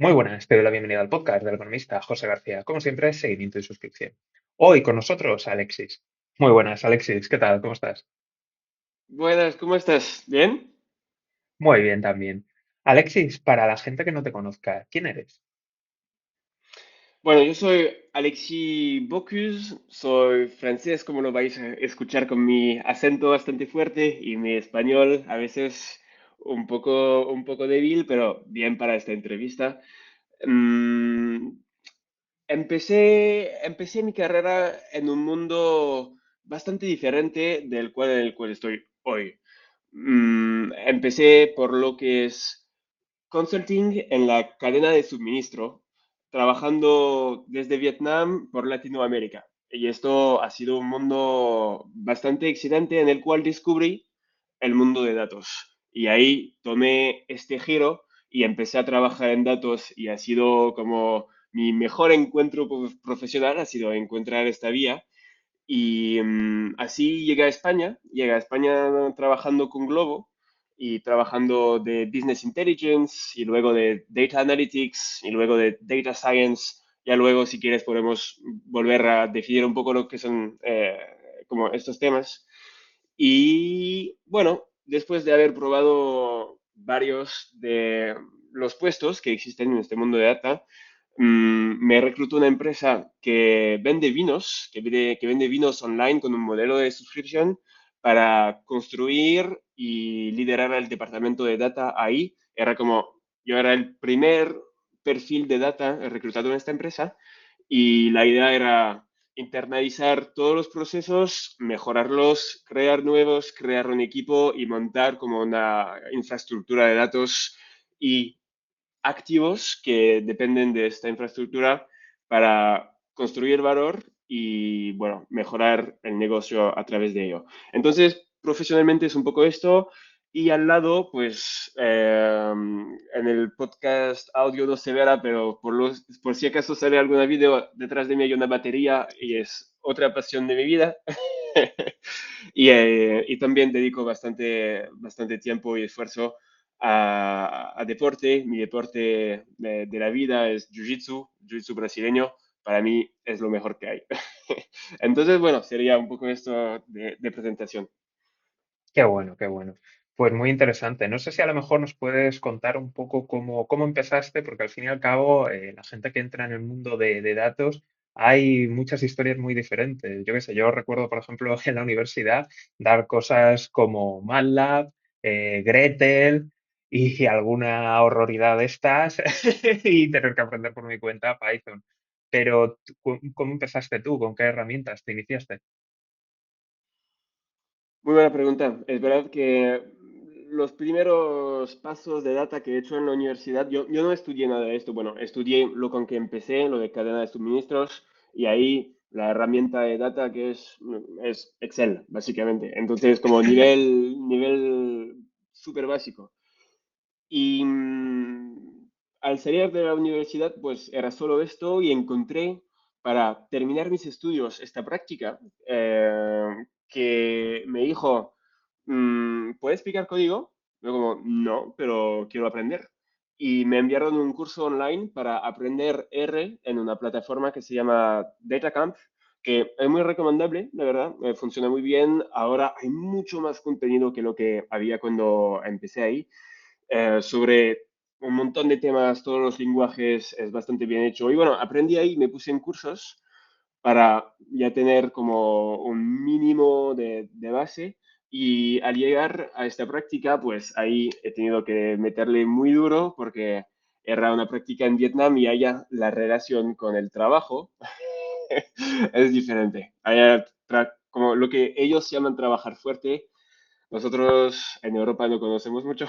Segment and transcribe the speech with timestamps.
[0.00, 2.64] Muy buenas, te doy la bienvenida al podcast del economista José García.
[2.64, 4.16] Como siempre, seguimiento y suscripción.
[4.56, 6.02] Hoy con nosotros Alexis.
[6.38, 7.28] Muy buenas, Alexis.
[7.28, 7.60] ¿Qué tal?
[7.60, 8.08] ¿Cómo estás?
[9.08, 10.24] Buenas, ¿cómo estás?
[10.26, 10.74] ¿Bien?
[11.58, 12.46] Muy bien también.
[12.82, 15.42] Alexis, para la gente que no te conozca, ¿quién eres?
[17.20, 23.28] Bueno, yo soy Alexis Bocuse, soy francés, como lo vais a escuchar con mi acento
[23.28, 25.99] bastante fuerte y mi español a veces
[26.44, 29.80] un poco, un poco débil, pero bien para esta entrevista.
[30.46, 31.58] Mm,
[32.48, 38.84] empecé, empecé mi carrera en un mundo bastante diferente del cual en el cual estoy
[39.02, 39.38] hoy.
[39.92, 42.66] Mm, empecé por lo que es
[43.28, 45.82] consulting en la cadena de suministro,
[46.30, 49.46] trabajando desde Vietnam por Latinoamérica.
[49.70, 54.06] Y esto ha sido un mundo bastante excitante en el cual descubrí
[54.60, 55.69] el mundo de datos.
[55.92, 61.26] Y ahí tomé este giro y empecé a trabajar en datos y ha sido como
[61.52, 62.68] mi mejor encuentro
[63.02, 65.04] profesional, ha sido encontrar esta vía.
[65.66, 70.30] Y mm, así llegué a España, llegué a España trabajando con Globo
[70.76, 76.76] y trabajando de Business Intelligence y luego de Data Analytics y luego de Data Science.
[77.04, 80.98] Ya luego, si quieres, podemos volver a definir un poco lo que son eh,
[81.46, 82.46] como estos temas.
[83.16, 88.16] Y bueno, después de haber probado varios de
[88.52, 90.64] los puestos que existen en este mundo de data,
[91.16, 96.34] mmm, me reclutó una empresa que vende vinos, que vende, que vende vinos online con
[96.34, 97.58] un modelo de suscripción
[98.00, 102.34] para construir y liderar el departamento de data ahí.
[102.56, 104.56] Era como, yo era el primer
[105.04, 107.16] perfil de data reclutado en esta empresa
[107.68, 114.66] y la idea era internalizar todos los procesos, mejorarlos, crear nuevos, crear un equipo y
[114.66, 117.56] montar como una infraestructura de datos
[117.98, 118.38] y
[119.02, 121.86] activos que dependen de esta infraestructura
[122.28, 127.44] para construir valor y, bueno, mejorar el negocio a través de ello.
[127.72, 129.90] Entonces, profesionalmente es un poco esto.
[130.32, 132.52] Y al lado, pues, eh,
[133.14, 137.26] en el podcast audio no se verá, pero por, los, por si acaso sale algún
[137.26, 140.96] vídeo, detrás de mí hay una batería y es otra pasión de mi vida.
[142.54, 146.36] y, eh, y, también dedico bastante, bastante tiempo y esfuerzo
[146.78, 148.44] a, a deporte.
[148.44, 152.32] Mi deporte de, de la vida es Jiu-Jitsu, Jiu-Jitsu brasileño.
[152.62, 154.02] Para mí es lo mejor que hay.
[155.00, 157.88] Entonces, bueno, sería un poco esto de, de presentación.
[158.92, 159.74] Qué bueno, qué bueno.
[160.20, 161.08] Pues muy interesante.
[161.08, 164.64] No sé si a lo mejor nos puedes contar un poco cómo, cómo empezaste, porque
[164.64, 167.34] al fin y al cabo, eh, la gente que entra en el mundo de, de
[167.34, 167.82] datos,
[168.14, 170.22] hay muchas historias muy diferentes.
[170.26, 172.48] Yo qué sé, yo recuerdo, por ejemplo, en la universidad
[172.78, 174.90] dar cosas como MATLAB,
[175.22, 176.50] eh, Gretel
[176.90, 179.22] y alguna horroridad de estas
[179.84, 181.82] y tener que aprender por mi cuenta Python.
[182.28, 184.18] Pero, tú, ¿cómo cómo empezaste tú?
[184.18, 185.60] ¿Con qué herramientas te iniciaste?
[188.02, 188.78] Muy buena pregunta.
[188.86, 189.80] Es verdad que
[190.50, 194.48] los primeros pasos de data que he hecho en la universidad, yo, yo no estudié
[194.48, 194.92] nada de esto.
[194.92, 199.80] Bueno, estudié lo con que empecé, lo de cadena de suministros, y ahí la herramienta
[199.82, 200.78] de data que es,
[201.22, 202.78] es Excel, básicamente.
[202.78, 205.16] Entonces, como nivel, nivel
[205.52, 206.32] súper básico.
[207.28, 208.88] Y mm,
[209.20, 212.62] al salir de la universidad, pues era solo esto y encontré
[213.02, 216.48] para terminar mis estudios esta práctica eh,
[216.88, 218.34] que me dijo,
[218.86, 220.52] ¿puedes explicar código?
[220.82, 222.90] Yo como, no, pero quiero aprender.
[223.38, 228.26] Y me enviaron un curso online para aprender R en una plataforma que se llama
[228.40, 228.96] DataCamp,
[229.42, 232.22] que es muy recomendable, la verdad, funciona muy bien.
[232.32, 236.28] Ahora hay mucho más contenido que lo que había cuando empecé ahí,
[236.88, 237.82] eh, sobre
[238.20, 241.30] un montón de temas, todos los lenguajes, es bastante bien hecho.
[241.30, 243.22] Y bueno, aprendí ahí, me puse en cursos
[243.82, 247.98] para ya tener como un mínimo de, de base.
[248.30, 253.64] Y al llegar a esta práctica, pues ahí he tenido que meterle muy duro porque
[254.04, 257.72] era una práctica en Vietnam y allá la relación con el trabajo
[259.12, 259.94] es diferente.
[260.04, 260.44] Allá,
[261.10, 263.26] como lo que ellos llaman trabajar fuerte,
[263.90, 266.06] nosotros en Europa no conocemos mucho.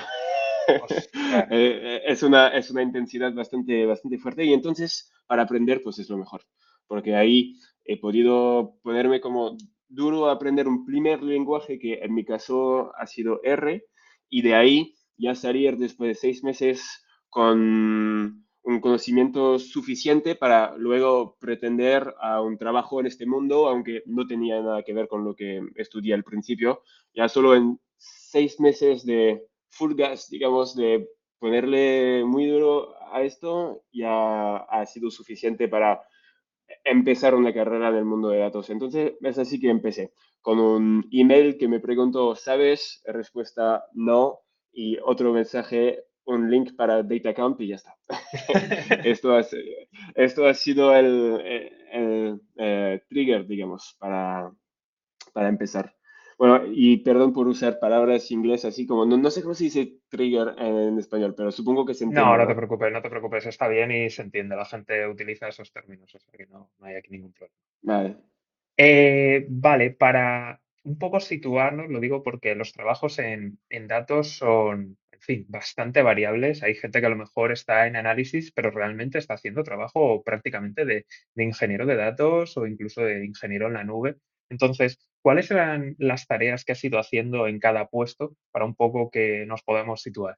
[0.83, 1.09] Ostras.
[1.49, 6.09] Eh, es una, es una intensidad bastante, bastante fuerte y entonces para aprender pues es
[6.09, 6.41] lo mejor,
[6.87, 9.55] porque ahí he podido ponerme como
[9.91, 13.85] duro aprender un primer lenguaje que en mi caso ha sido R
[14.29, 21.37] y de ahí ya salir después de seis meses con un conocimiento suficiente para luego
[21.39, 25.35] pretender a un trabajo en este mundo, aunque no tenía nada que ver con lo
[25.35, 26.83] que estudié al principio.
[27.13, 31.07] Ya solo en seis meses de full gas, digamos, de
[31.39, 36.01] ponerle muy duro a esto ya ha sido suficiente para
[36.83, 38.69] empezar una carrera en el mundo de datos.
[38.69, 43.01] Entonces, es así que empecé con un email que me preguntó, ¿sabes?
[43.05, 44.39] Respuesta, no.
[44.71, 47.95] Y otro mensaje, un link para DataCamp y ya está.
[49.05, 49.41] esto, ha,
[50.15, 51.41] esto ha sido el,
[52.57, 54.51] eh, trigger, digamos, para,
[55.33, 55.93] para empezar.
[56.41, 59.99] Bueno, y perdón por usar palabras inglesas así como, no, no sé cómo se dice
[60.09, 62.27] trigger en español, pero supongo que se entiende.
[62.27, 64.55] No, no te preocupes, no te preocupes, está bien y se entiende.
[64.55, 67.59] La gente utiliza esos términos, o sea que no, no hay aquí ningún problema.
[67.83, 68.17] Vale.
[68.75, 74.97] Eh, vale, para un poco situarnos, lo digo porque los trabajos en, en datos son,
[75.11, 76.63] en fin, bastante variables.
[76.63, 80.85] Hay gente que a lo mejor está en análisis, pero realmente está haciendo trabajo prácticamente
[80.85, 81.05] de,
[81.35, 84.15] de ingeniero de datos o incluso de ingeniero en la nube.
[84.51, 89.09] Entonces, ¿cuáles eran las tareas que has ido haciendo en cada puesto para un poco
[89.09, 90.35] que nos podamos situar?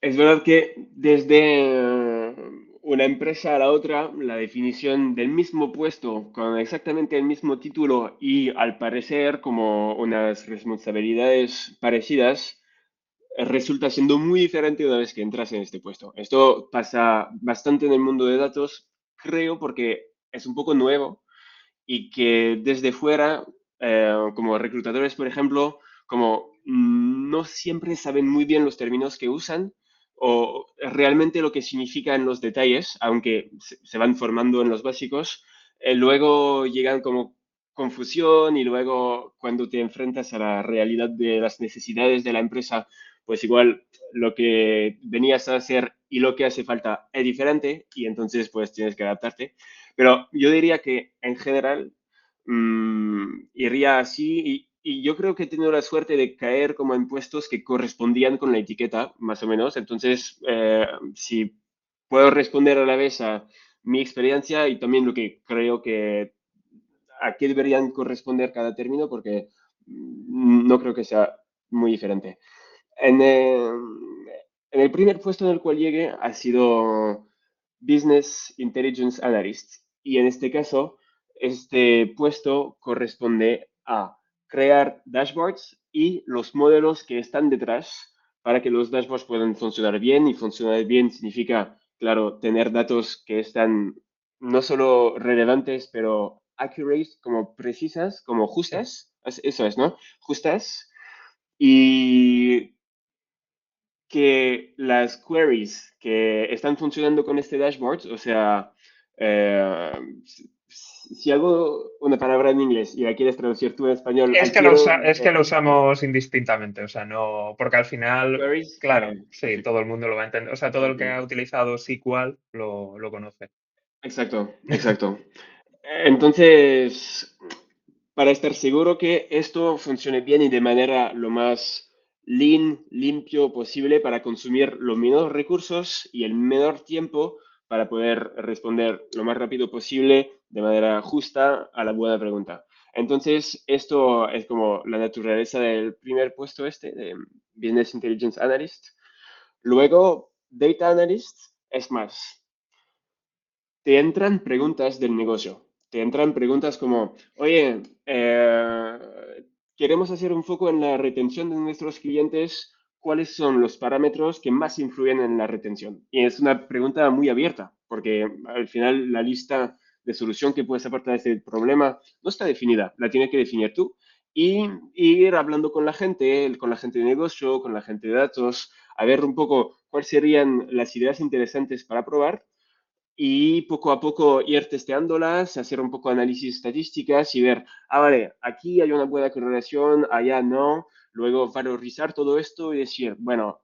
[0.00, 2.34] Es verdad que desde
[2.82, 8.16] una empresa a la otra, la definición del mismo puesto con exactamente el mismo título
[8.20, 12.62] y al parecer como unas responsabilidades parecidas,
[13.36, 16.12] resulta siendo muy diferente una vez que entras en este puesto.
[16.16, 21.21] Esto pasa bastante en el mundo de datos, creo, porque es un poco nuevo
[21.86, 23.44] y que desde fuera,
[23.80, 29.72] eh, como reclutadores, por ejemplo, como no siempre saben muy bien los términos que usan
[30.14, 35.44] o realmente lo que significa en los detalles, aunque se van formando en los básicos,
[35.80, 37.36] eh, luego llegan como
[37.74, 42.86] confusión y luego cuando te enfrentas a la realidad de las necesidades de la empresa,
[43.24, 48.06] pues igual lo que venías a hacer y lo que hace falta es diferente y
[48.06, 49.54] entonces pues tienes que adaptarte.
[49.94, 51.92] Pero yo diría que en general
[52.46, 56.94] mmm, iría así y, y, yo creo que he tenido la suerte de caer como
[56.94, 59.76] en puestos que correspondían con la etiqueta, más o menos.
[59.76, 61.56] Entonces, eh, si
[62.08, 63.46] puedo responder a la vez a
[63.84, 66.34] mi experiencia y también lo que creo que
[67.20, 69.48] a qué deberían corresponder cada término, porque
[69.86, 71.36] no creo que sea
[71.70, 72.38] muy diferente.
[72.96, 73.70] En, eh,
[74.70, 77.28] en el primer puesto en el cual llegué ha sido
[77.82, 80.98] Business Intelligence Analyst y en este caso,
[81.34, 88.90] este puesto corresponde a crear dashboards y los modelos que están detrás para que los
[88.90, 90.26] dashboards puedan funcionar bien.
[90.26, 93.94] Y funcionar bien significa, claro, tener datos que están
[94.40, 99.14] no solo relevantes, pero accurate, como precisas, como justas.
[99.24, 99.96] Eso es, ¿no?
[100.20, 100.90] Justas.
[101.58, 102.76] Y
[104.12, 108.72] que las queries que están funcionando con este dashboard, o sea,
[109.16, 109.90] eh,
[110.68, 114.36] si hago una palabra en inglés y la quieres traducir tú en español.
[114.36, 118.38] Es que, lo, es que lo usamos indistintamente, o sea, no, porque al final,
[118.78, 121.22] claro, sí, todo el mundo lo va a entender, o sea, todo el que ha
[121.22, 123.48] utilizado SQL lo, lo conoce.
[124.02, 125.20] Exacto, exacto.
[126.04, 127.34] Entonces,
[128.12, 131.91] para estar seguro que esto funcione bien y de manera lo más
[132.24, 137.38] lean, limpio posible para consumir los menos recursos y el menor tiempo,
[137.68, 142.64] para poder responder lo más rápido posible de manera justa a la buena pregunta.
[142.92, 147.14] Entonces, esto es como la naturaleza del primer puesto este, de
[147.54, 148.88] Business Intelligence Analyst.
[149.62, 151.38] Luego, Data Analyst
[151.70, 152.44] es más.
[153.82, 155.66] Te entran preguntas del negocio.
[155.88, 158.98] Te entran preguntas como, oye, eh,
[159.82, 164.52] queremos hacer un foco en la retención de nuestros clientes cuáles son los parámetros que
[164.52, 166.06] más influyen en la retención.
[166.12, 170.86] Y es una pregunta muy abierta, porque al final la lista de solución que puedes
[170.86, 173.96] aportar a ese problema no está definida, la tienes que definir tú
[174.32, 178.14] y, ir hablando con la gente, con la gente de negocio, con la gente de
[178.14, 182.44] datos, a ver un poco cuáles serían las ideas interesantes para probar
[183.24, 188.32] y poco a poco ir testeándolas, hacer un poco análisis estadísticas y ver, ah, vale,
[188.40, 193.60] aquí hay una buena correlación, allá no, luego valorizar todo esto y decir, bueno,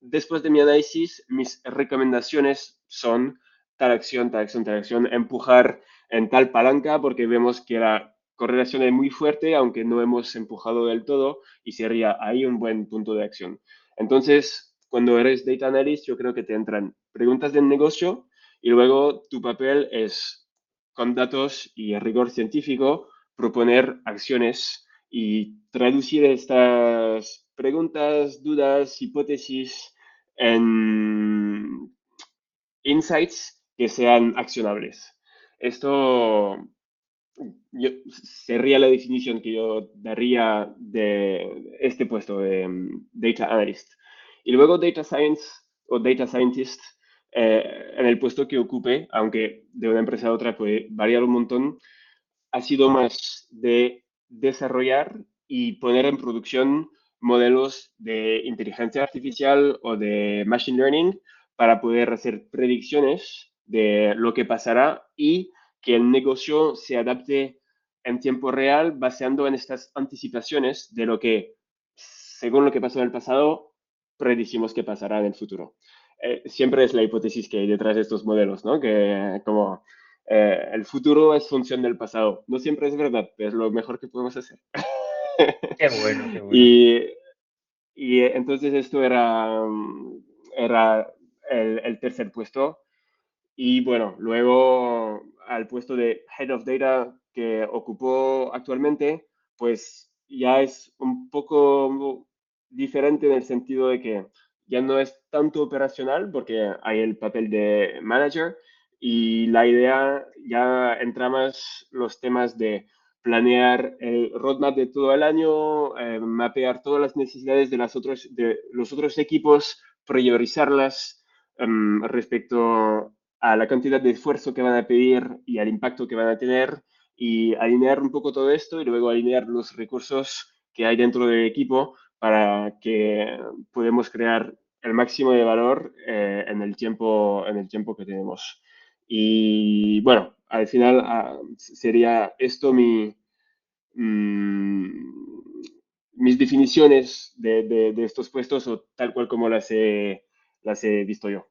[0.00, 3.38] después de mi análisis, mis recomendaciones son
[3.76, 8.82] tal acción, tal acción, tal acción, empujar en tal palanca porque vemos que la correlación
[8.82, 13.12] es muy fuerte, aunque no hemos empujado del todo y sería ahí un buen punto
[13.12, 13.60] de acción.
[13.98, 18.26] Entonces, cuando eres data analyst, yo creo que te entran preguntas del negocio
[18.60, 20.48] y luego tu papel es,
[20.92, 29.94] con datos y rigor científico, proponer acciones y traducir estas preguntas, dudas, hipótesis
[30.36, 31.94] en
[32.82, 35.12] insights que sean accionables.
[35.58, 36.56] Esto
[38.08, 42.68] sería la definición que yo daría de este puesto de
[43.12, 43.92] Data Analyst.
[44.44, 45.42] Y luego Data Science
[45.88, 46.80] o data scientist
[47.32, 51.30] eh, en el puesto que ocupe, aunque de una empresa a otra puede variar un
[51.30, 51.78] montón,
[52.52, 55.16] ha sido más de desarrollar
[55.46, 56.88] y poner en producción
[57.20, 61.20] modelos de inteligencia artificial o de machine learning
[61.56, 67.60] para poder hacer predicciones de lo que pasará y que el negocio se adapte
[68.04, 71.56] en tiempo real baseando en estas anticipaciones de lo que,
[71.94, 73.74] según lo que pasó en el pasado,
[74.16, 75.74] predicimos que pasará en el futuro.
[76.22, 78.80] Eh, siempre es la hipótesis que hay detrás de estos modelos, ¿no?
[78.80, 79.82] Que como
[80.26, 82.44] eh, el futuro es función del pasado.
[82.46, 84.58] No siempre es verdad, pero es lo mejor que podemos hacer.
[85.78, 86.50] Qué bueno, qué bueno.
[86.52, 87.10] Y,
[87.94, 89.62] y entonces esto era,
[90.56, 91.12] era
[91.50, 92.80] el, el tercer puesto.
[93.54, 100.94] Y bueno, luego al puesto de Head of Data que ocupó actualmente, pues ya es
[100.98, 102.26] un poco
[102.68, 104.26] diferente en el sentido de que
[104.66, 108.56] ya no es tanto operacional porque hay el papel de manager
[108.98, 112.86] y la idea ya entra más los temas de
[113.22, 118.28] planear el roadmap de todo el año, eh, mapear todas las necesidades de, las otros,
[118.30, 121.24] de los otros equipos, priorizarlas
[121.58, 126.14] um, respecto a la cantidad de esfuerzo que van a pedir y al impacto que
[126.14, 126.82] van a tener
[127.16, 131.46] y alinear un poco todo esto y luego alinear los recursos que hay dentro del
[131.46, 133.38] equipo para que
[133.72, 138.62] podamos crear el máximo de valor eh, en, el tiempo, en el tiempo que tenemos.
[139.06, 143.14] Y bueno, al final ah, sería esto mi,
[143.94, 144.86] mm,
[146.12, 150.24] mis definiciones de, de, estos puestos o tal cual como las he,
[150.62, 151.48] las he visto yo.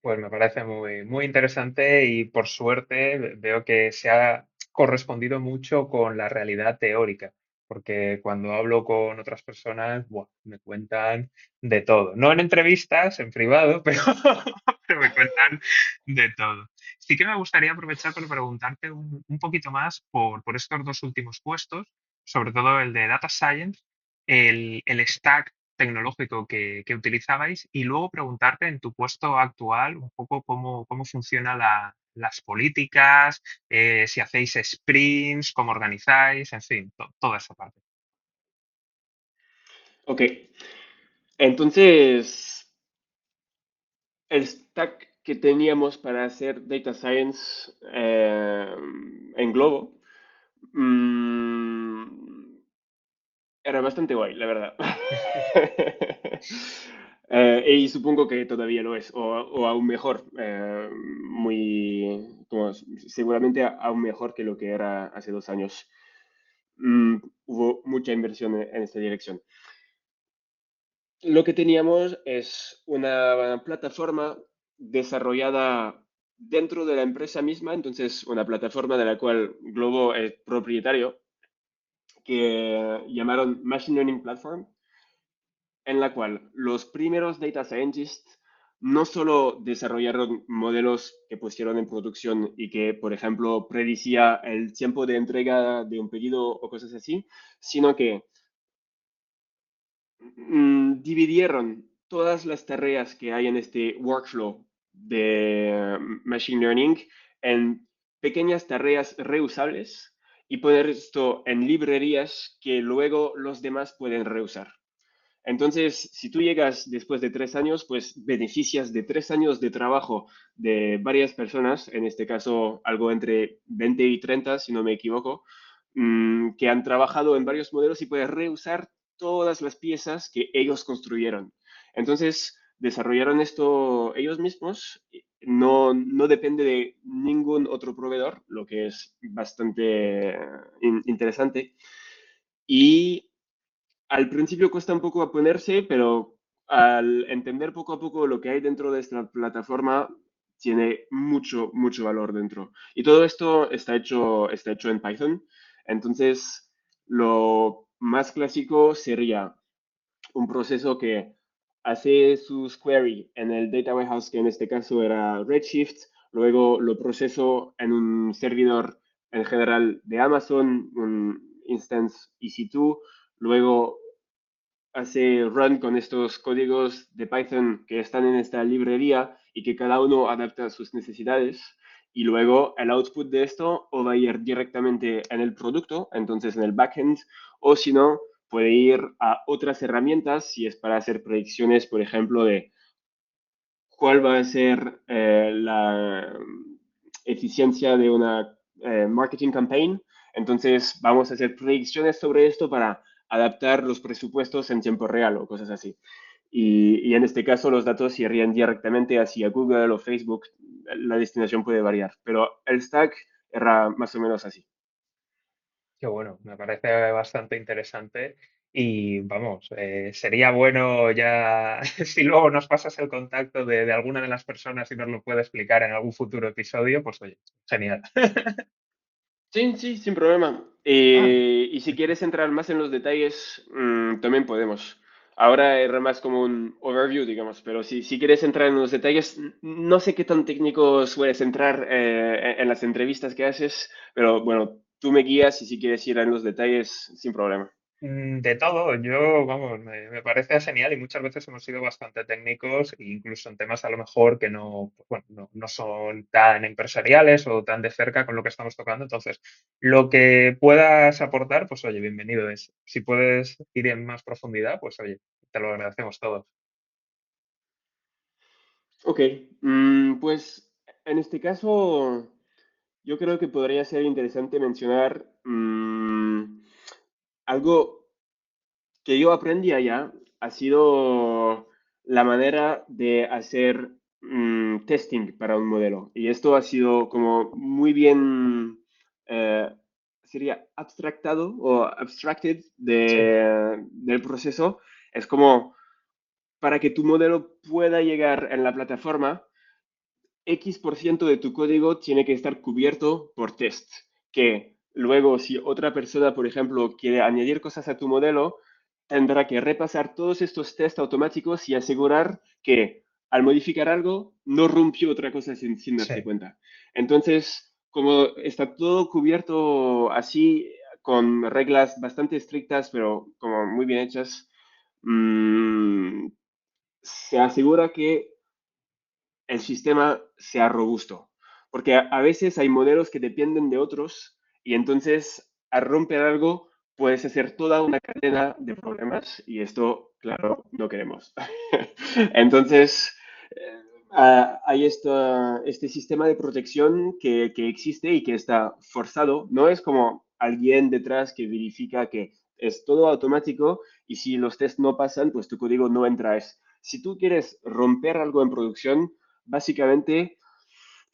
[0.00, 5.88] Pues me parece muy, muy interesante y por suerte veo que se ha correspondido mucho
[5.88, 7.34] con la realidad teórica
[7.66, 11.30] porque cuando hablo con otras personas, buah, me cuentan
[11.60, 12.14] de todo.
[12.16, 14.02] No en entrevistas, en privado, pero,
[15.00, 15.60] me cuentan
[16.06, 16.68] de todo.
[16.98, 21.02] Sí que me gustaría aprovechar para preguntarte un, un poquito más por, por, estos dos
[21.02, 21.86] últimos puestos,
[22.24, 23.80] sobre todo el de Data Science,
[24.26, 30.10] el, el stack tecnológico que, que, utilizabais y luego preguntarte en tu puesto actual un
[30.16, 36.92] poco cómo, cómo funciona la, las políticas, eh, si hacéis sprints, cómo organizáis, en fin,
[36.96, 37.80] to toda esa parte.
[40.06, 40.22] Ok.
[41.38, 42.72] Entonces,
[44.28, 48.74] el stack que teníamos para hacer Data Science eh,
[49.36, 49.98] en Globo
[50.72, 52.56] mmm,
[53.64, 54.74] era bastante guay, la verdad.
[57.28, 63.64] Eh, y supongo que todavía lo es, o, o aún mejor, eh, muy, como, seguramente
[63.64, 65.88] aún mejor que lo que era hace dos años.
[66.76, 67.16] Mm,
[67.46, 69.42] hubo mucha inversión en, en, esta dirección.
[71.22, 74.38] Lo que teníamos es una plataforma
[74.76, 76.00] desarrollada
[76.36, 81.18] dentro de la empresa misma, entonces una plataforma de la cual Globo es propietario,
[82.24, 84.66] que llamaron Machine Learning Platform
[85.86, 88.38] en la cual los primeros data scientists
[88.80, 95.06] no solo desarrollaron modelos que pusieron en producción y que, por ejemplo, predicía el tiempo
[95.06, 97.26] de entrega de un pedido o cosas así,
[97.58, 98.24] sino que
[100.18, 106.98] mmm, dividieron todas las tareas que hay en este workflow de Machine Learning
[107.42, 107.88] en
[108.20, 110.14] pequeñas tareas reusables
[110.48, 114.68] y poner esto en librerías que luego los demás pueden reusar.
[115.46, 120.26] Entonces, si tú llegas después de tres años, pues beneficias de tres años de trabajo
[120.56, 125.44] de varias personas, en este caso algo entre 20 y 30, si no me equivoco,
[125.94, 130.82] mmm, que han trabajado en varios modelos y puedes reusar todas las piezas que ellos
[130.82, 131.52] construyeron.
[131.94, 135.06] Entonces, desarrollaron esto ellos mismos,
[135.42, 140.36] no, no depende de ningún otro proveedor, lo que es bastante
[140.80, 141.76] in interesante.
[142.66, 143.25] Y
[144.08, 146.36] al principio cuesta un poco ponerse, pero
[146.68, 150.08] al entender poco a poco lo que hay dentro de esta plataforma,
[150.58, 152.72] tiene mucho, mucho valor dentro.
[152.94, 155.44] Y todo esto está hecho, está hecho en Python.
[155.84, 156.70] Entonces,
[157.06, 159.54] lo más clásico sería
[160.34, 161.36] un proceso que
[161.84, 166.98] hace sus query en el data warehouse, que en este caso era Redshift, luego lo
[166.98, 168.98] proceso en un servidor
[169.30, 172.98] en general de Amazon, un instance EC2,
[173.38, 173.98] luego
[174.92, 180.00] hace run con estos códigos de Python que están en esta librería y que cada
[180.00, 181.62] uno adapta a sus necesidades.
[182.14, 186.56] Y luego el output de esto o va a ir directamente en el producto, entonces
[186.56, 187.18] en el backend,
[187.60, 192.44] o si no, puede ir a otras herramientas si es para hacer predicciones, por ejemplo,
[192.44, 192.72] de
[193.96, 196.32] cuál va a ser eh, la
[197.26, 200.00] eficiencia de una eh, marketing campaign.
[200.32, 205.46] Entonces, vamos a hacer predicciones sobre esto para adaptar los presupuestos en tiempo real o
[205.46, 205.96] cosas así.
[206.50, 210.44] Y, en este caso, los datos irían directamente hacia Google o Facebook.
[210.84, 213.14] La destinación puede variar, pero el stack
[213.50, 214.66] era más o menos así.
[215.98, 218.36] Qué bueno, me parece bastante interesante.
[218.72, 224.20] Y vamos, eh, sería bueno ya, si luego nos pasas el contacto de, de, alguna
[224.20, 228.02] de las personas y nos lo puede explicar en algún futuro episodio, pues oye, genial.
[229.50, 230.64] Sí, sí, sin problema.
[230.84, 235.00] Eh, y si quieres entrar más en los detalles, mmm, también podemos.
[235.36, 239.38] Ahora era más como un overview, digamos, pero si, si quieres entrar en los detalles,
[239.62, 244.78] no sé qué tan técnico sueles entrar eh, en las entrevistas que haces, pero bueno,
[244.98, 247.70] tú me guías y si quieres ir en los detalles, sin problema.
[248.00, 252.24] Mm, De todo, yo, vamos, me, me parece genial y muchas veces hemos sido bastante
[252.24, 256.26] técnicos, e incluso en temas a lo mejor que no, pues bueno, no, no son
[256.26, 259.04] tan empresariales o tan de cerca con lo que estamos tocando.
[259.04, 259.40] Entonces,
[259.80, 262.48] lo que puedas aportar, pues oye, bienvenido.
[262.84, 266.44] Si puedes ir en más profundidad, pues oye, te lo agradecemos todos.
[269.04, 269.20] Ok,
[269.62, 270.70] mm, pues
[271.04, 272.26] en este caso,
[273.04, 276.65] yo creo que podría ser interesante mencionar mm,
[277.46, 278.06] algo
[279.04, 281.68] que yo aprendí allá ha sido
[282.04, 286.10] la manera de hacer mm, testing para un modelo.
[286.14, 288.80] Y esto ha sido como muy bien,
[289.26, 289.70] eh,
[290.24, 294.80] sería abstractado o abstracted Sí, del proceso.
[295.12, 295.74] Es como
[296.58, 299.46] para que tu modelo pueda llegar en la plataforma,
[300.44, 303.92] X% por ciento de tu código tiene que estar cubierto por test,
[304.32, 308.56] que luego si otra persona, por ejemplo, quiere añadir cosas a tu modelo,
[309.06, 315.10] tendrá que repasar todos estos tests automáticos y asegurar que al modificar algo no rompió
[315.10, 316.22] otra cosa sin, sin darse sí.
[316.22, 316.58] cuenta.
[316.94, 324.48] Entonces, como está todo cubierto así, con reglas bastante estrictas, pero como muy bien hechas,
[325.02, 326.28] mmm,
[327.02, 328.30] se asegura que
[329.46, 331.28] el sistema sea robusto.
[331.70, 334.35] Porque a, a veces hay modelos que dependen de otros
[334.66, 340.64] y entonces al romper algo puedes hacer toda una cadena de problemas y esto, claro,
[340.72, 341.32] no queremos.
[342.34, 343.16] entonces,
[343.52, 349.46] eh, hay este sistema de protección que, existe y que está forzado.
[349.50, 354.80] No es como alguien detrás que verifica que es todo automático y si los tests
[354.80, 356.40] no pasan, pues tu código no entra.
[356.80, 359.12] Si tú quieres romper algo en producción,
[359.44, 360.38] básicamente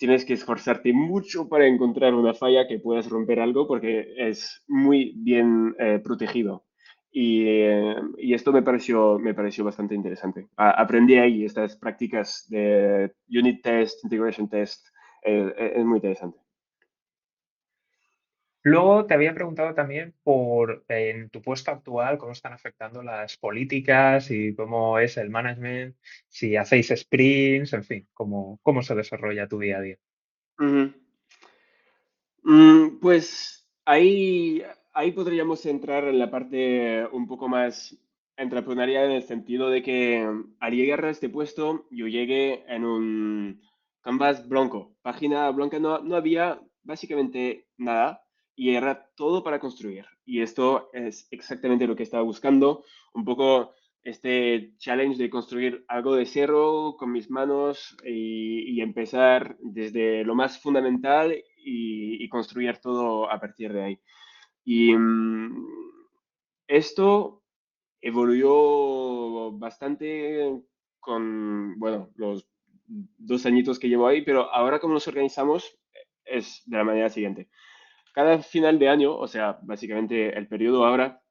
[0.03, 5.13] tienes que esforzarte mucho para encontrar una falla que puedas romper algo porque es muy
[5.17, 6.65] bien eh, protegido.
[7.13, 10.49] Y, eh, y, esto me pareció, me pareció bastante interesante.
[10.57, 14.89] A, aprendí ahí estas prácticas de unit test, integration test.
[15.25, 16.42] Eh, eh, es muy interesante.
[18.65, 24.31] Luego te había preguntado también por en tu puesto actual, cómo están afectando las políticas
[24.31, 25.97] y cómo es el management,
[26.29, 29.99] si hacéis sprints, en fin, cómo, cómo se desarrolla tu día a día.
[32.45, 37.99] Mm, pues ahí, ahí podríamos entrar en la parte un poco más
[38.37, 40.25] entrepreneurial en el sentido de que
[40.61, 43.61] al llegar a este puesto yo llegué en un
[44.03, 48.22] canvas blanco, página blanca, no, no había básicamente nada
[48.55, 50.07] y era todo para construir.
[50.25, 52.85] Y esto es exactamente lo que estaba buscando,
[53.15, 60.25] un poco este challenge de construir algo de cero con mis manos y, empezar desde
[60.25, 64.01] lo más fundamental y, construir todo a partir de ahí.
[64.65, 65.67] Y um,
[66.67, 67.43] esto
[68.01, 70.63] evoluyó bastante
[70.99, 72.49] con, bueno, los
[72.87, 75.79] dos añitos que llevo ahí, pero ahora como nos organizamos
[76.25, 77.49] es de la manera siguiente.
[78.13, 81.23] Cada final de año, o sea, básicamente el periodo ahora,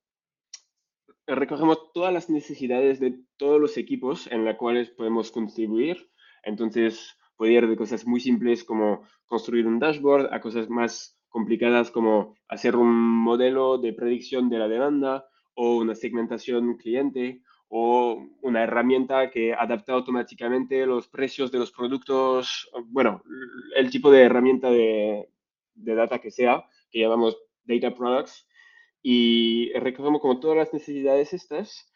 [1.27, 6.09] recogemos todas las necesidades de todos los equipos en las cuales podemos contribuir.
[6.43, 11.91] Entonces, puede ir de cosas muy simples como construir un dashboard a cosas más complicadas
[11.91, 18.63] como hacer un modelo de predicción de la demanda o una segmentación cliente o una
[18.63, 23.23] herramienta que adapta automáticamente los precios de los productos, bueno,
[23.75, 25.30] el tipo de herramienta de,
[25.75, 28.47] de data que sea, que llamamos data products,
[29.01, 31.91] y recogemos como todas las necesidades estas,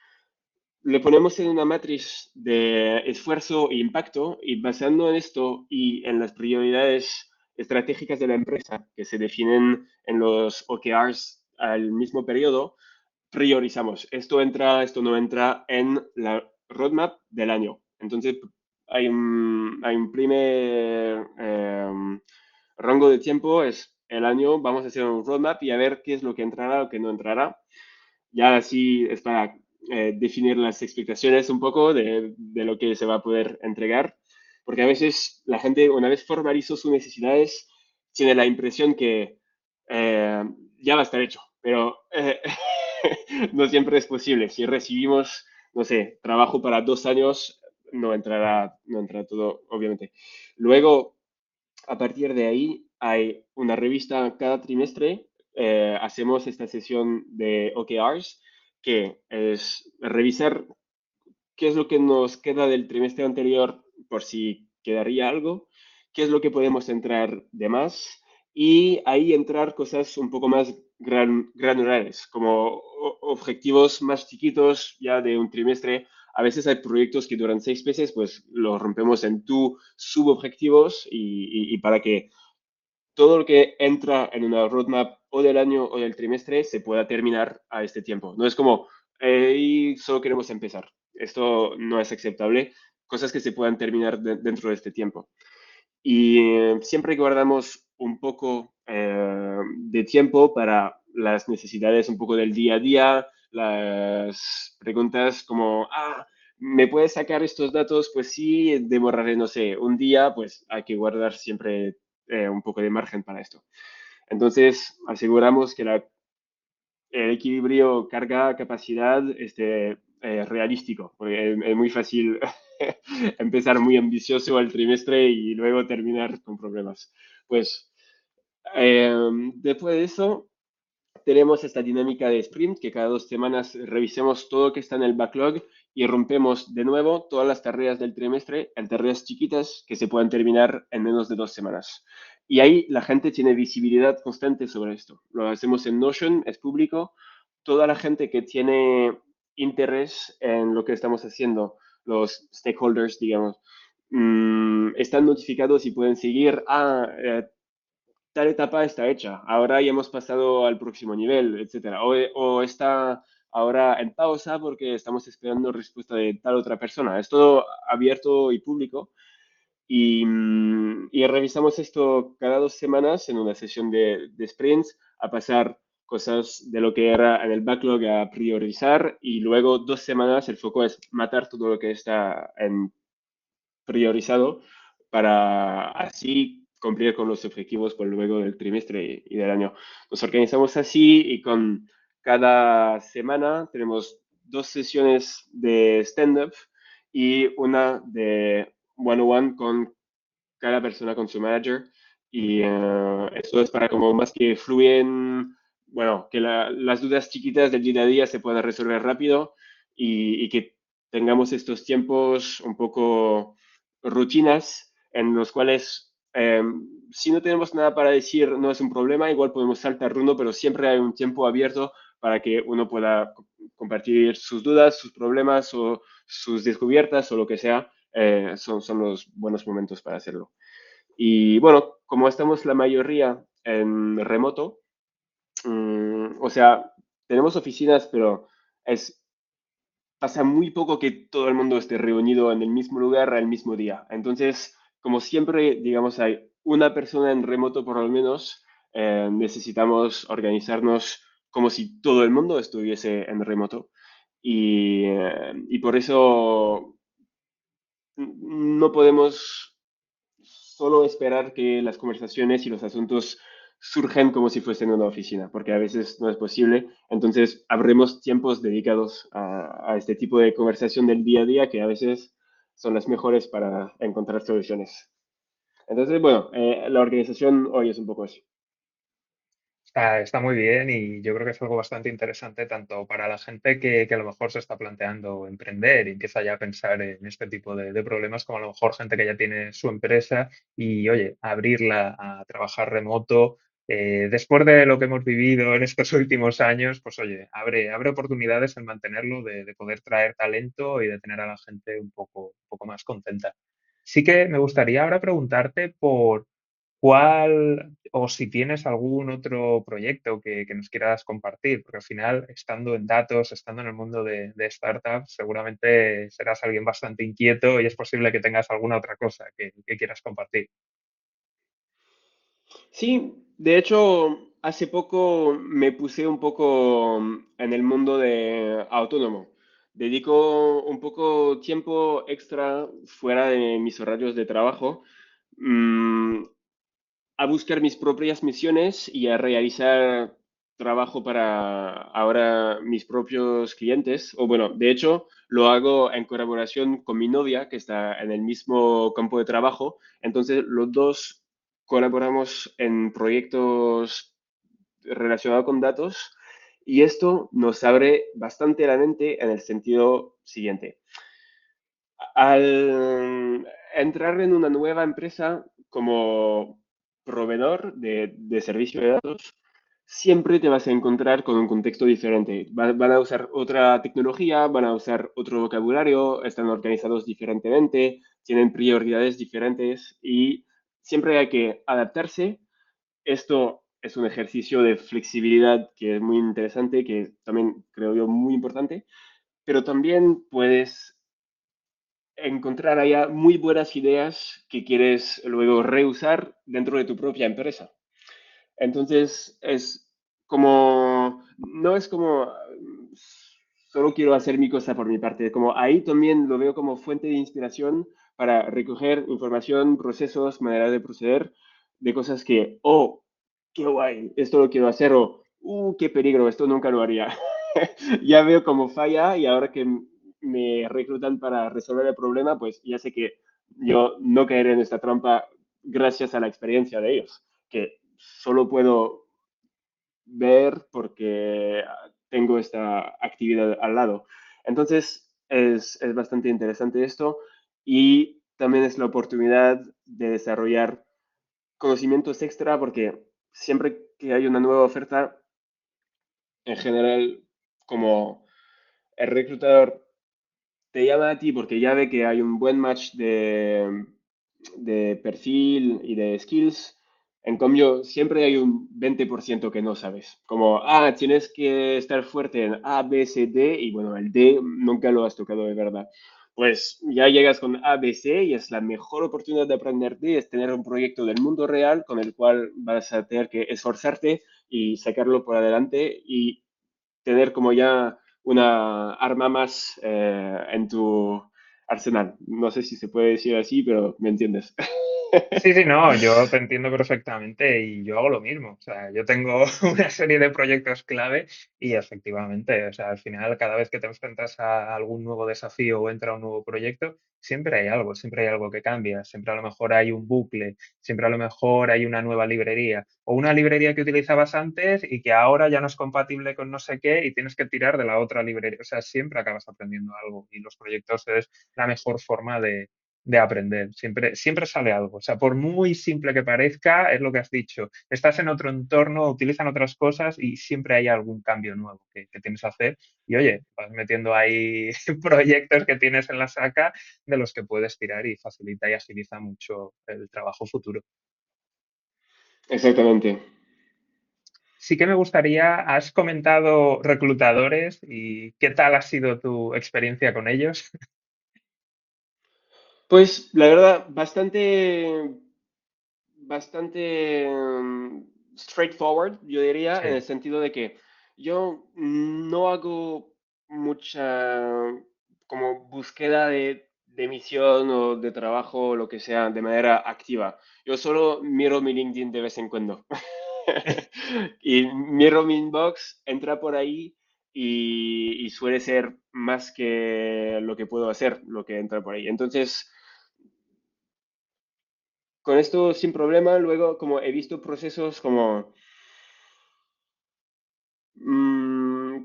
[0.83, 6.19] le ponemos en una matriz de esfuerzo e impacto y basando en esto y en
[6.19, 12.75] las prioridades estratégicas de la empresa que se definen en los OKRs al mismo periodo,
[13.31, 14.07] priorizamos.
[14.11, 17.79] Esto entra, esto no entra en la roadmap del año.
[17.99, 18.37] Entonces,
[18.87, 22.19] hay un, hay un primer eh,
[22.77, 26.13] rango de tiempo, es el año, vamos a hacer un roadmap y a ver qué
[26.13, 27.59] es lo que entrará o qué no entrará.
[28.31, 29.55] Ya así es para
[29.91, 34.17] eh, definir las expectaciones un poco de, de, lo que se va a poder entregar,
[34.63, 37.69] porque a veces la gente, una vez formalizó sus necesidades,
[38.11, 39.39] tiene la impresión que
[39.89, 40.43] eh,
[40.79, 42.39] ya va a estar hecho, pero eh,
[43.53, 44.49] no siempre es posible.
[44.49, 47.61] Si recibimos, no sé, trabajo para dos años,
[47.91, 50.11] no entrará, no entrará todo, obviamente.
[50.57, 51.14] Luego,
[51.87, 55.27] a partir de ahí, hay una revista cada trimestre.
[55.53, 58.41] Eh, hacemos esta sesión de OKRs,
[58.81, 60.65] que es revisar
[61.55, 65.67] qué es lo que nos queda del trimestre anterior por si quedaría algo,
[66.13, 68.21] qué es lo que podemos entrar de más
[68.53, 72.81] y ahí entrar cosas un poco más gran, granulares, como
[73.21, 76.07] objetivos más chiquitos ya de un trimestre.
[76.35, 81.45] A veces hay proyectos que duran seis meses, pues los rompemos en tu subobjetivos y,
[81.45, 82.29] y, y para que
[83.15, 87.07] todo lo que entra en una roadmap o del año o del trimestre se pueda
[87.07, 88.35] terminar a este tiempo.
[88.37, 88.87] No es como,
[89.19, 90.89] eh, solo queremos empezar.
[91.13, 92.73] Esto no es aceptable.
[93.07, 95.29] Cosas que se puedan terminar de, dentro de este tiempo.
[96.03, 102.53] Y eh, siempre guardamos un poco eh, de tiempo para las necesidades un poco del
[102.53, 108.11] día a día, las preguntas como, ah, ¿me puedes sacar estos datos?
[108.13, 112.81] Pues sí, demoraré, no sé, un día, pues hay que guardar siempre eh, un poco
[112.81, 113.63] de margen para esto.
[114.29, 116.05] Entonces, aseguramos que la,
[117.11, 122.39] el equilibrio carga-capacidad esté eh, realístico, porque es, es muy fácil
[123.39, 127.13] empezar muy ambicioso al trimestre y luego terminar con problemas.
[127.47, 127.91] Pues
[128.75, 129.13] eh,
[129.55, 130.49] después de eso,
[131.25, 135.01] tenemos esta dinámica de sprint, que cada dos semanas revisemos todo lo que está en
[135.01, 135.63] el backlog
[135.95, 140.29] y rompemos de nuevo todas las tareas del trimestre en tareas chiquitas que se puedan
[140.29, 142.05] terminar en menos de dos semanas.
[142.47, 145.23] Y ahí la gente tiene visibilidad constante sobre esto.
[145.31, 147.15] Lo hacemos en Notion, es público.
[147.63, 149.17] Toda la gente que tiene
[149.55, 153.57] interés en lo que estamos haciendo, los stakeholders, digamos,
[154.11, 157.47] mmm, están notificados y pueden seguir, ah, eh,
[158.35, 162.03] tal etapa está hecha, ahora ya hemos pasado al próximo nivel, etcétera.
[162.03, 167.17] O, o está ahora en pausa porque estamos esperando respuesta de tal otra persona.
[167.17, 169.11] Es todo abierto y público.
[169.87, 170.25] Y,
[171.11, 176.69] y, revisamos esto cada dos semanas en una sesión de, de, sprints a pasar cosas
[176.69, 180.83] de lo que era en el backlog a priorizar y luego dos semanas el foco
[180.83, 182.91] es matar todo lo que está en
[183.85, 184.61] priorizado
[185.09, 189.73] para así cumplir con los objetivos por luego del trimestre y del año.
[190.11, 191.89] Nos organizamos así y con
[192.21, 196.53] cada semana tenemos dos sesiones de stand-up
[197.11, 199.95] y una de one-on-one con
[200.59, 201.85] cada persona con su manager.
[202.29, 205.55] Y uh, eso es para como más que fluyen,
[205.87, 209.55] bueno, que la, las dudas chiquitas del día a día se puedan resolver rápido
[209.95, 210.75] y, y que
[211.09, 213.55] tengamos estos tiempos un poco
[214.03, 216.61] rutinas en los cuales eh,
[217.11, 220.51] si no tenemos nada para decir no es un problema, igual podemos saltar uno, pero
[220.51, 223.33] siempre hay un tiempo abierto para que uno pueda
[223.75, 228.99] compartir sus dudas, sus problemas o sus descubiertas o lo que sea eh, son, son
[228.99, 230.51] los buenos momentos para hacerlo.
[231.17, 234.79] Y bueno, como estamos la mayoría en remoto,
[235.63, 236.91] um, o sea,
[237.27, 238.47] tenemos oficinas, pero
[238.83, 239.21] es
[240.19, 243.75] pasa muy poco que todo el mundo esté reunido en el mismo lugar al mismo
[243.75, 244.07] día.
[244.09, 251.21] Entonces, como siempre, digamos, hay una persona en remoto por lo menos, eh, necesitamos organizarnos
[251.51, 253.91] como si todo el mundo estuviese en remoto.
[254.41, 256.97] Y, eh, por eso
[258.15, 259.77] no podemos
[260.41, 263.37] solo esperar que las conversaciones y los asuntos
[263.79, 266.87] surgen como si fuesen una oficina, porque a veces no es posible.
[267.11, 271.85] Entonces, habremos tiempos dedicados a, este tipo de conversación del día a día que a
[271.85, 272.35] veces
[272.75, 275.09] son las mejores para encontrar soluciones.
[275.87, 278.43] Entonces, bueno, eh, la organización hoy es un poco así.
[279.85, 283.37] Está, está, muy bien y yo creo que es algo bastante interesante tanto para la
[283.37, 287.01] gente que, que, a lo mejor se está planteando emprender y empieza ya a pensar
[287.01, 289.87] en este tipo de, de, problemas, como a lo mejor gente que ya tiene su
[289.87, 293.57] empresa y, oye, abrirla a trabajar remoto.
[293.87, 298.09] Eh, después de lo que hemos vivido en estos últimos años, pues oye, abre, abre
[298.09, 302.11] oportunidades en mantenerlo, de, de, poder traer talento y de tener a la gente un
[302.11, 303.53] poco, poco más contenta.
[304.03, 306.47] Sí que me gustaría ahora preguntarte por,
[307.05, 312.45] ¿Cuál, o si tienes algún otro proyecto que, que nos quieras compartir, porque al final,
[312.49, 317.85] estando en datos, estando en el mundo de, startups, seguramente serás alguien bastante inquieto y
[317.85, 320.67] es posible que tengas alguna otra cosa que quieras compartir.
[322.89, 327.17] Sí, de hecho, hace poco me puse un poco
[327.57, 329.47] en el mundo de autónomo.
[329.93, 335.03] Dedico un poco tiempo extra fuera de mis horarios de trabajo
[335.57, 336.43] mm,
[337.37, 340.35] a buscar mis propias misiones y a realizar
[340.77, 344.35] trabajo para ahora mis propios clientes.
[344.37, 348.41] O bueno, de hecho, lo hago en colaboración con mi novia, que está en el
[348.41, 349.99] mismo campo de trabajo.
[350.21, 351.44] Entonces, los dos
[351.85, 354.35] colaboramos en proyectos
[355.01, 356.35] relacionados con datos
[356.85, 360.99] y esto nos abre bastante la mente en el sentido siguiente.
[362.35, 366.79] Al entrar en una nueva empresa como
[367.23, 369.53] proveedor de, servicio de datos,
[370.05, 372.67] siempre te vas a encontrar con un contexto diferente.
[372.71, 378.71] Van, van, a usar otra tecnología, van a usar otro vocabulario, están organizados diferentemente, tienen
[378.71, 380.65] prioridades diferentes y
[381.05, 382.59] siempre hay que adaptarse.
[383.23, 388.53] Esto es un ejercicio de flexibilidad que es muy interesante, que también creo yo muy
[388.55, 389.05] importante,
[389.63, 391.15] pero también puedes
[392.35, 397.91] encontrar allá muy buenas ideas que quieres luego reusar dentro de tu propia empresa.
[398.77, 400.11] Entonces, es
[400.47, 402.51] como, no es como,
[403.89, 407.27] solo quiero hacer mi cosa por mi parte, como ahí también lo veo como fuente
[407.27, 411.53] de inspiración para recoger información, procesos, maneras de proceder
[411.99, 413.23] de cosas que, oh,
[413.73, 417.29] qué guay, esto lo quiero hacer, o, uh, qué peligro, esto nunca lo haría.
[418.23, 419.85] ya veo cómo falla y ahora que
[420.41, 423.33] me reclutan para resolver el problema, pues ya sé que
[423.77, 425.47] yo no caeré en esta trampa
[425.83, 429.27] gracias a la experiencia de ellos, que solo puedo
[430.25, 431.83] ver porque
[432.29, 434.25] tengo esta actividad al lado.
[434.65, 437.37] Entonces, es, es bastante interesante esto
[437.85, 441.05] y también es la oportunidad de desarrollar
[441.77, 445.39] conocimientos extra porque siempre que hay una nueva oferta,
[446.65, 447.43] en general,
[447.85, 448.47] como
[449.17, 450.03] el reclutador
[450.91, 454.05] te llama a ti porque ya ve que hay un buen match de,
[454.77, 456.97] de perfil y de skills,
[457.43, 460.41] en cambio, siempre hay un 20% que no sabes.
[460.47, 464.59] Como, ah, tienes que estar fuerte en A, B, C, D, y bueno, el D
[464.63, 466.09] nunca lo has tocado de verdad
[466.55, 470.71] pues ya llegas con ABC y es la mejor oportunidad de aprender de es tener
[470.73, 475.43] un proyecto del mundo real con el cual vas a tener que esforzarte y sacarlo
[475.43, 476.63] por adelante y
[477.23, 481.43] tener como ya una arma más eh, en tu
[481.87, 482.35] arsenal.
[482.47, 484.73] No sé si se puede decir así, pero me entiendes.
[485.61, 488.77] Sí, sí, no, yo te entiendo perfectamente y yo hago lo mismo.
[488.79, 491.47] O sea, yo tengo una serie de proyectos clave
[491.79, 496.01] y efectivamente, o sea, al final, cada vez que te enfrentas a algún nuevo desafío
[496.01, 499.55] o entra un nuevo proyecto, siempre hay algo, siempre hay algo que cambia, siempre a
[499.55, 503.53] lo mejor hay un bucle, siempre a lo mejor hay una nueva librería o una
[503.53, 507.25] librería que utilizabas antes y que ahora ya no es compatible con no sé qué
[507.25, 508.79] y tienes que tirar de la otra librería.
[508.81, 512.89] O sea, siempre acabas aprendiendo algo y los proyectos es la mejor forma de
[513.25, 513.93] de aprender.
[513.93, 515.17] Siempre, siempre sale algo.
[515.17, 517.89] O sea, por muy simple que parezca, es lo que has dicho.
[518.09, 522.39] Estás en otro entorno, utilizan otras cosas y siempre hay algún cambio nuevo que, que
[522.39, 522.97] tienes que hacer.
[523.25, 526.93] Y oye, vas metiendo ahí proyectos que tienes en la saca
[527.25, 531.01] de los que puedes tirar y facilita y agiliza mucho el trabajo futuro.
[532.69, 533.39] Exactamente.
[534.77, 540.47] Sí que me gustaría, has comentado reclutadores y qué tal ha sido tu experiencia con
[540.47, 540.91] ellos.
[543.07, 545.31] Pues la verdad, bastante,
[546.37, 548.23] bastante mm,
[548.57, 550.97] straightforward, yo diría, en el sentido de que
[551.37, 553.33] yo no hago
[553.67, 554.71] mucha
[555.47, 560.57] como búsqueda de, de misión o de trabajo o lo que sea de manera activa.
[560.85, 563.05] Yo solo miro mi LinkedIn de vez en cuando.
[564.61, 567.15] Y miro mi inbox, entra por ahí
[567.53, 572.27] y, y suele ser más que lo que puedo hacer, lo que entra por ahí.
[572.27, 572.89] Entonces,
[575.45, 578.73] con esto sin problema, luego como he visto procesos como
[581.19, 582.15] mm,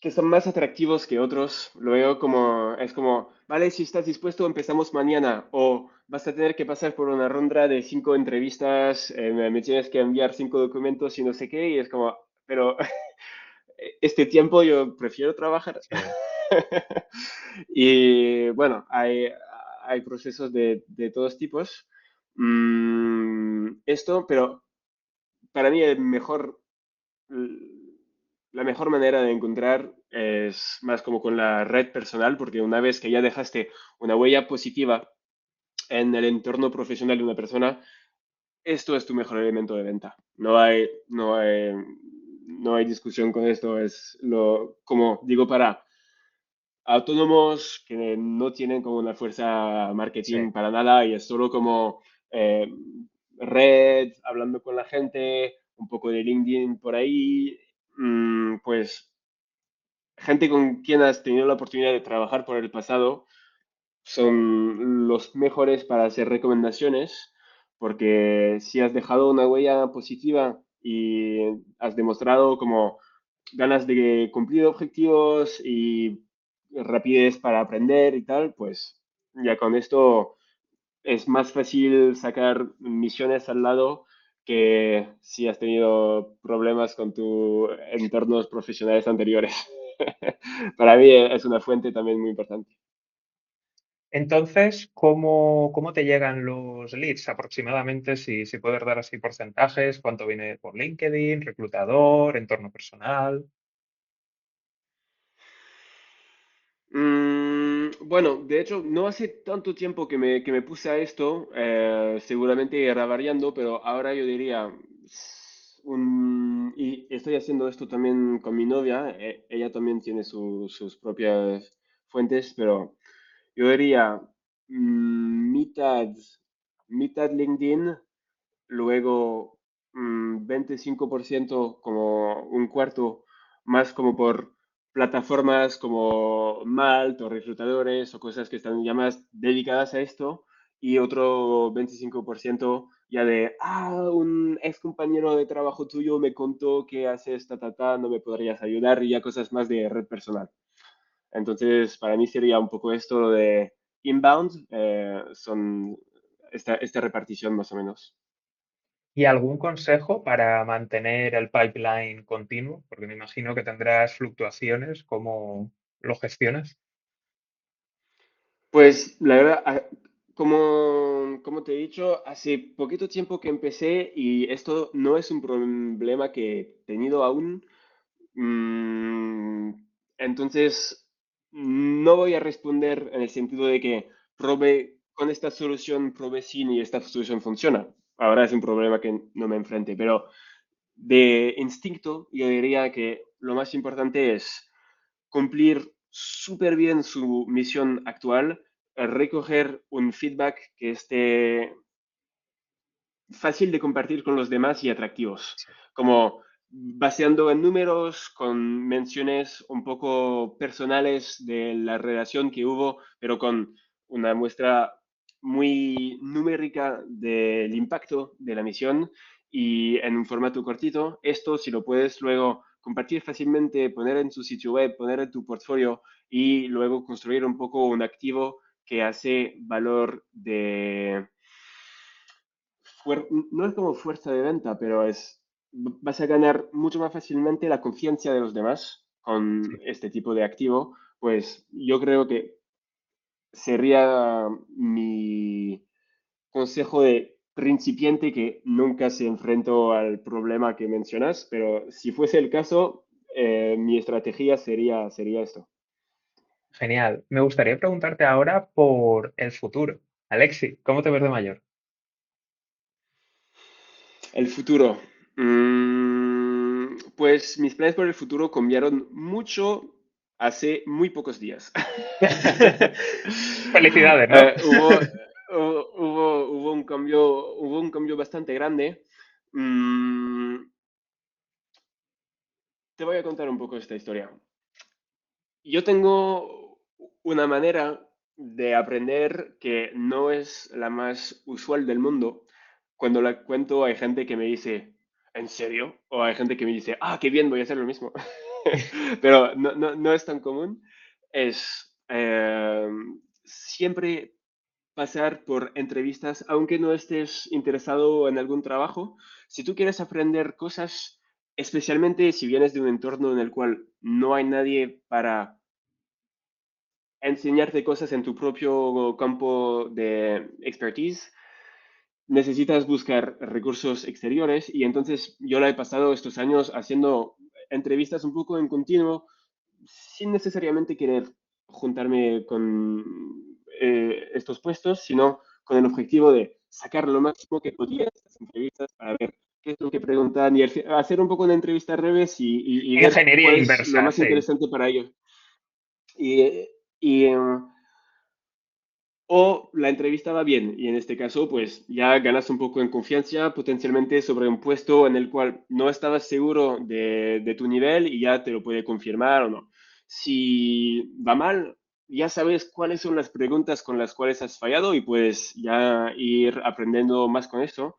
[0.00, 4.92] que son más atractivos que otros, luego como es como, vale, si estás dispuesto, empezamos
[4.92, 9.48] mañana o vas a tener que pasar por una ronda de cinco entrevistas, eh, me,
[9.50, 12.16] me tienes que enviar cinco documentos y no sé qué, y es como,
[12.46, 12.76] pero
[14.00, 15.80] este tiempo yo prefiero trabajar.
[15.82, 15.96] Sí.
[17.68, 19.28] Y bueno, hay,
[19.84, 21.86] hay procesos de, de todos tipos.
[22.34, 24.64] Mm, esto, pero
[25.52, 26.60] para mí el mejor,
[27.28, 33.00] la mejor manera de encontrar es más como con la red personal, porque una vez
[33.00, 35.08] que ya dejaste una huella positiva
[35.88, 37.80] en el entorno profesional de una persona,
[38.64, 40.16] esto es tu mejor elemento de venta.
[40.36, 41.72] No hay, no hay,
[42.46, 43.78] no hay discusión con esto.
[43.78, 45.84] Es lo, como digo, para
[46.84, 49.94] autónomos que no tienen como una fuerza Sí.
[49.94, 52.66] marketing para nada y es solo como eh,
[53.38, 57.58] red, hablando con la gente, un poco de LinkedIn por ahí,
[57.96, 59.12] mm, pues
[60.16, 63.26] gente con quien has tenido la oportunidad de trabajar por el pasado
[64.04, 67.32] son los mejores para hacer recomendaciones,
[67.78, 71.38] porque si has dejado una huella positiva y
[71.78, 72.98] has demostrado como
[73.54, 76.24] ganas de cumplir objetivos y
[76.74, 79.00] rapidez para aprender y tal, pues
[79.34, 80.36] ya con esto
[81.04, 84.06] es más fácil sacar misiones al lado
[84.44, 89.54] que si has tenido problemas con tus entornos profesionales anteriores.
[90.76, 92.76] Para mí es una fuente también muy importante.
[94.10, 98.16] Entonces, ¿cómo, cómo te llegan los leads aproximadamente?
[98.16, 103.46] Si, si puedes dar así porcentajes, cuánto viene por LinkedIn, reclutador, entorno personal.
[106.92, 111.48] Mm, bueno, de hecho, no hace tanto tiempo que me, que me puse a esto,
[111.54, 114.70] eh, seguramente irá variando, pero ahora yo diría,
[116.76, 121.72] y estoy haciendo esto también con mi novia, e- ella también tiene su- sus propias
[122.08, 122.94] fuentes, pero
[123.56, 124.20] yo diría
[124.68, 126.08] mm, mitad,
[126.88, 127.96] mitad LinkedIn,
[128.68, 129.58] luego
[129.94, 133.24] mm, 25% como un cuarto
[133.64, 134.51] más como por
[134.92, 140.44] plataformas como Malt o reclutadores o cosas que están ya más dedicadas a esto
[140.80, 147.06] y otro 25% ya de, ah, un ex compañero de trabajo tuyo me contó que
[147.08, 150.50] haces ta, ta, ta, no me podrías ayudar y ya cosas más de red personal.
[151.30, 155.96] Entonces, para mí sería un poco esto de inbound, eh, son
[156.50, 158.14] esta, esta repartición más o menos.
[159.14, 162.82] ¿Y algún consejo para mantener el pipeline continuo?
[162.88, 165.04] Porque me imagino que tendrás fluctuaciones.
[165.04, 165.70] ¿Cómo
[166.00, 166.78] lo gestionas?
[168.70, 169.86] Pues la verdad,
[170.34, 175.42] como, como te he dicho, hace poquito tiempo que empecé y esto no es un
[175.42, 177.66] problema que he tenido aún.
[178.34, 179.74] Mm,
[180.16, 181.06] entonces,
[181.50, 186.70] no voy a responder en el sentido de que probé con esta solución, probé sin
[186.70, 187.86] y esta solución funciona.
[188.18, 190.28] Ahora es un problema que no me enfrente, pero
[190.94, 194.70] de instinto yo diría que lo más importante es
[195.28, 198.62] cumplir súper bien su misión actual,
[198.94, 201.74] eh, recoger un feedback que esté
[203.30, 205.56] fácil de compartir con los demás y atractivos,
[205.94, 213.38] como baseando en números, con menciones un poco personales de la relación que hubo, pero
[213.38, 213.74] con
[214.08, 214.94] una muestra
[215.42, 219.10] muy numérica del impacto de la misión
[219.50, 221.20] y en un formato cortito.
[221.22, 225.44] Esto, si lo puedes luego compartir fácilmente, poner en tu sitio web, poner en tu
[225.44, 231.28] portfolio y luego construir un poco un activo que hace valor de
[233.50, 237.80] no es como fuerza de venta, pero es, vas a ganar mucho más fácilmente la
[237.80, 242.58] confianza de los demás con este tipo de activo, pues yo creo que
[243.52, 245.84] sería mi
[246.50, 252.50] consejo de principiante que nunca se enfrentó al problema que mencionas, pero si fuese el
[252.50, 255.68] caso, eh, mi estrategia sería, sería esto.
[256.72, 257.24] Genial.
[257.28, 260.00] Me gustaría preguntarte ahora por el futuro.
[260.30, 261.62] Alexi, ¿cómo te ves de mayor?
[264.32, 264.98] El futuro.
[265.36, 269.94] Mm, pues mis planes por el futuro cambiaron mucho
[270.42, 271.72] hace muy pocos días.
[273.72, 274.38] Felicidades, ¿no?
[274.38, 274.88] Eh, hubo,
[275.50, 279.06] hubo, hubo, hubo un cambio, hubo un cambio bastante grande.
[279.52, 280.56] Mm,
[282.96, 284.30] te voy a contar un poco esta historia.
[285.62, 286.80] Yo tengo
[287.22, 288.04] una manera
[288.36, 292.46] de aprender que no es la más usual del mundo.
[292.96, 294.96] Cuando la cuento hay gente que me dice,
[295.34, 296.00] ¿en serio?
[296.08, 298.12] O hay gente que me dice, ah, qué bien, voy a hacer lo mismo.
[299.22, 300.82] Pero no, no, no es tan común.
[301.32, 302.88] Es eh,
[303.44, 304.34] siempre
[304.94, 309.16] pasar por entrevistas, aunque no estés interesado en algún trabajo.
[309.48, 311.20] Si tú quieres aprender cosas,
[311.56, 315.58] especialmente si vienes de un entorno en el cual no hay nadie para
[317.20, 321.32] enseñarte cosas en tu propio campo de expertise,
[322.26, 327.36] necesitas buscar recursos exteriores y entonces yo la he pasado estos años haciendo
[327.72, 329.26] entrevistas un poco en continuo
[329.84, 331.24] sin necesariamente querer
[331.66, 333.04] juntarme con
[333.80, 338.40] eh, estos puestos, sino con el objetivo de sacar lo máximo que podía de estas
[338.40, 342.00] entrevistas para ver qué es lo que preguntan y hacer un poco una entrevista al
[342.00, 344.22] revés y, y, ver Ingeniería cuál inversa, es lo más sí.
[344.22, 345.12] interesante para ellos.
[346.16, 346.68] Y,
[347.00, 347.71] y em,
[349.34, 352.90] o la entrevista va bien y en este caso pues ya ganas un poco en
[352.90, 358.20] confianza potencialmente sobre un puesto en el cual no estabas seguro de, tu nivel y
[358.20, 359.70] ya te lo puede confirmar o no.
[360.06, 361.78] Si va mal,
[362.08, 366.60] ya sabes cuáles son las preguntas con las cuales has fallado y puedes ya ir
[366.62, 367.96] aprendiendo más con eso.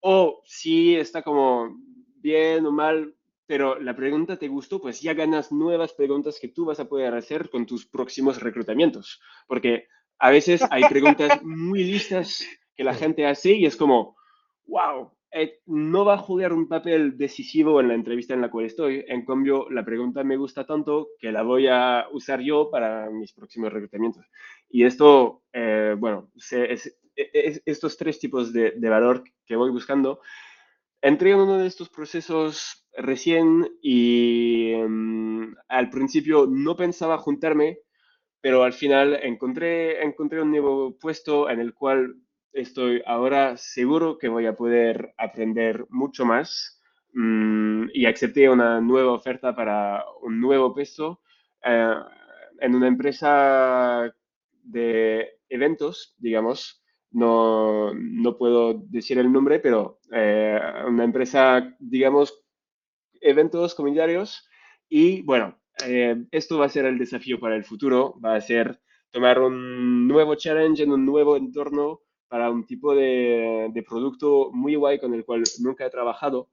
[0.00, 1.76] O si está como
[2.22, 6.64] bien o mal, pero la pregunta te gustó, pues ya ganas nuevas preguntas que tú
[6.64, 9.20] vas a poder hacer con tus próximos reclutamientos.
[9.46, 9.88] Porque
[10.18, 14.16] a veces hay preguntas muy listas que la gente hace y es como,
[14.66, 18.66] wow, eh, no va a jugar un papel decisivo en la entrevista en la cual
[18.66, 19.04] estoy.
[19.08, 23.32] En cambio, la pregunta me gusta tanto que la voy a usar yo para mis
[23.32, 24.24] próximos reclutamientos.
[24.68, 29.70] Y esto, eh, bueno, se, es, es, estos tres tipos de, de valor que voy
[29.70, 30.20] buscando
[31.02, 37.80] entré en uno de estos procesos recién y um, al principio no pensaba juntarme,
[38.40, 42.16] pero al final encontré, encontré un nuevo puesto en el cual
[42.52, 46.80] estoy ahora seguro que voy a poder aprender mucho más
[47.14, 51.20] um, y acepté una nueva oferta para un nuevo puesto
[51.64, 52.04] uh,
[52.60, 54.12] en una empresa
[54.62, 62.44] de eventos, digamos, no, no puedo decir el nombre, pero eh, una empresa, digamos,
[63.20, 64.46] eventos comunitarios.
[64.88, 68.80] Y bueno, eh, esto va a ser el desafío para el futuro, va a ser
[69.10, 74.74] tomar un nuevo challenge en un nuevo entorno para un tipo de, de producto muy
[74.74, 76.50] guay con el cual nunca he trabajado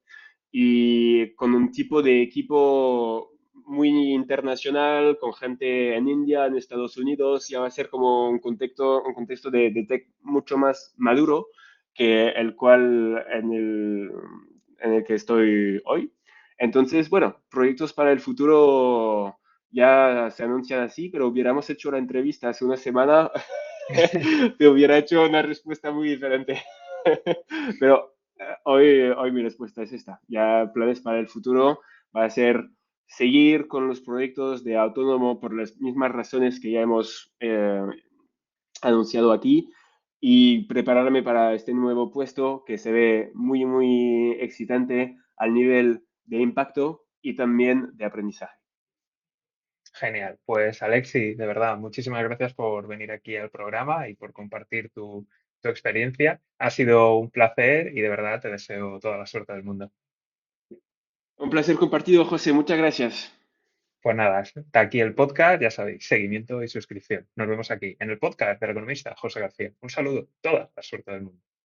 [0.52, 3.34] y con un tipo de equipo
[3.66, 8.40] muy internacional, con gente en India, en Estados Unidos, ya va a ser como un
[8.40, 11.48] contexto, un contexto de, de tech mucho más maduro
[11.94, 14.12] que el cual en el,
[14.80, 16.12] en el que estoy hoy.
[16.58, 19.38] Entonces, bueno, proyectos para el futuro
[19.72, 23.30] ya se anuncian así, pero hubiéramos hecho la entrevista hace una semana,
[24.58, 26.62] te hubiera hecho una respuesta muy diferente.
[27.80, 30.22] pero eh, hoy, hoy mi respuesta es esta.
[30.28, 31.80] Ya planes para el futuro
[32.16, 32.70] va a ser
[33.08, 37.86] seguir con los proyectos de autónomo por las mismas razones que ya hemos eh,
[38.82, 39.70] anunciado aquí
[40.20, 46.38] y prepararme para este nuevo puesto que se ve muy, muy excitante al nivel de
[46.38, 48.58] impacto y también de aprendizaje.
[49.94, 50.38] Genial.
[50.46, 55.26] Pues Alexi, de verdad, muchísimas gracias por venir aquí al programa y por compartir tu,
[55.62, 56.42] tu experiencia.
[56.60, 59.92] Ha sido un placer y de verdad te deseo toda la suerte del mundo.
[61.38, 62.54] Un placer compartido, José.
[62.54, 63.34] Muchas gracias.
[64.02, 67.28] Pues nada, está aquí el podcast, ya sabéis, seguimiento y suscripción.
[67.36, 69.74] Nos vemos aquí en el podcast del economista José García.
[69.82, 71.42] Un saludo, toda la suerte del mundo.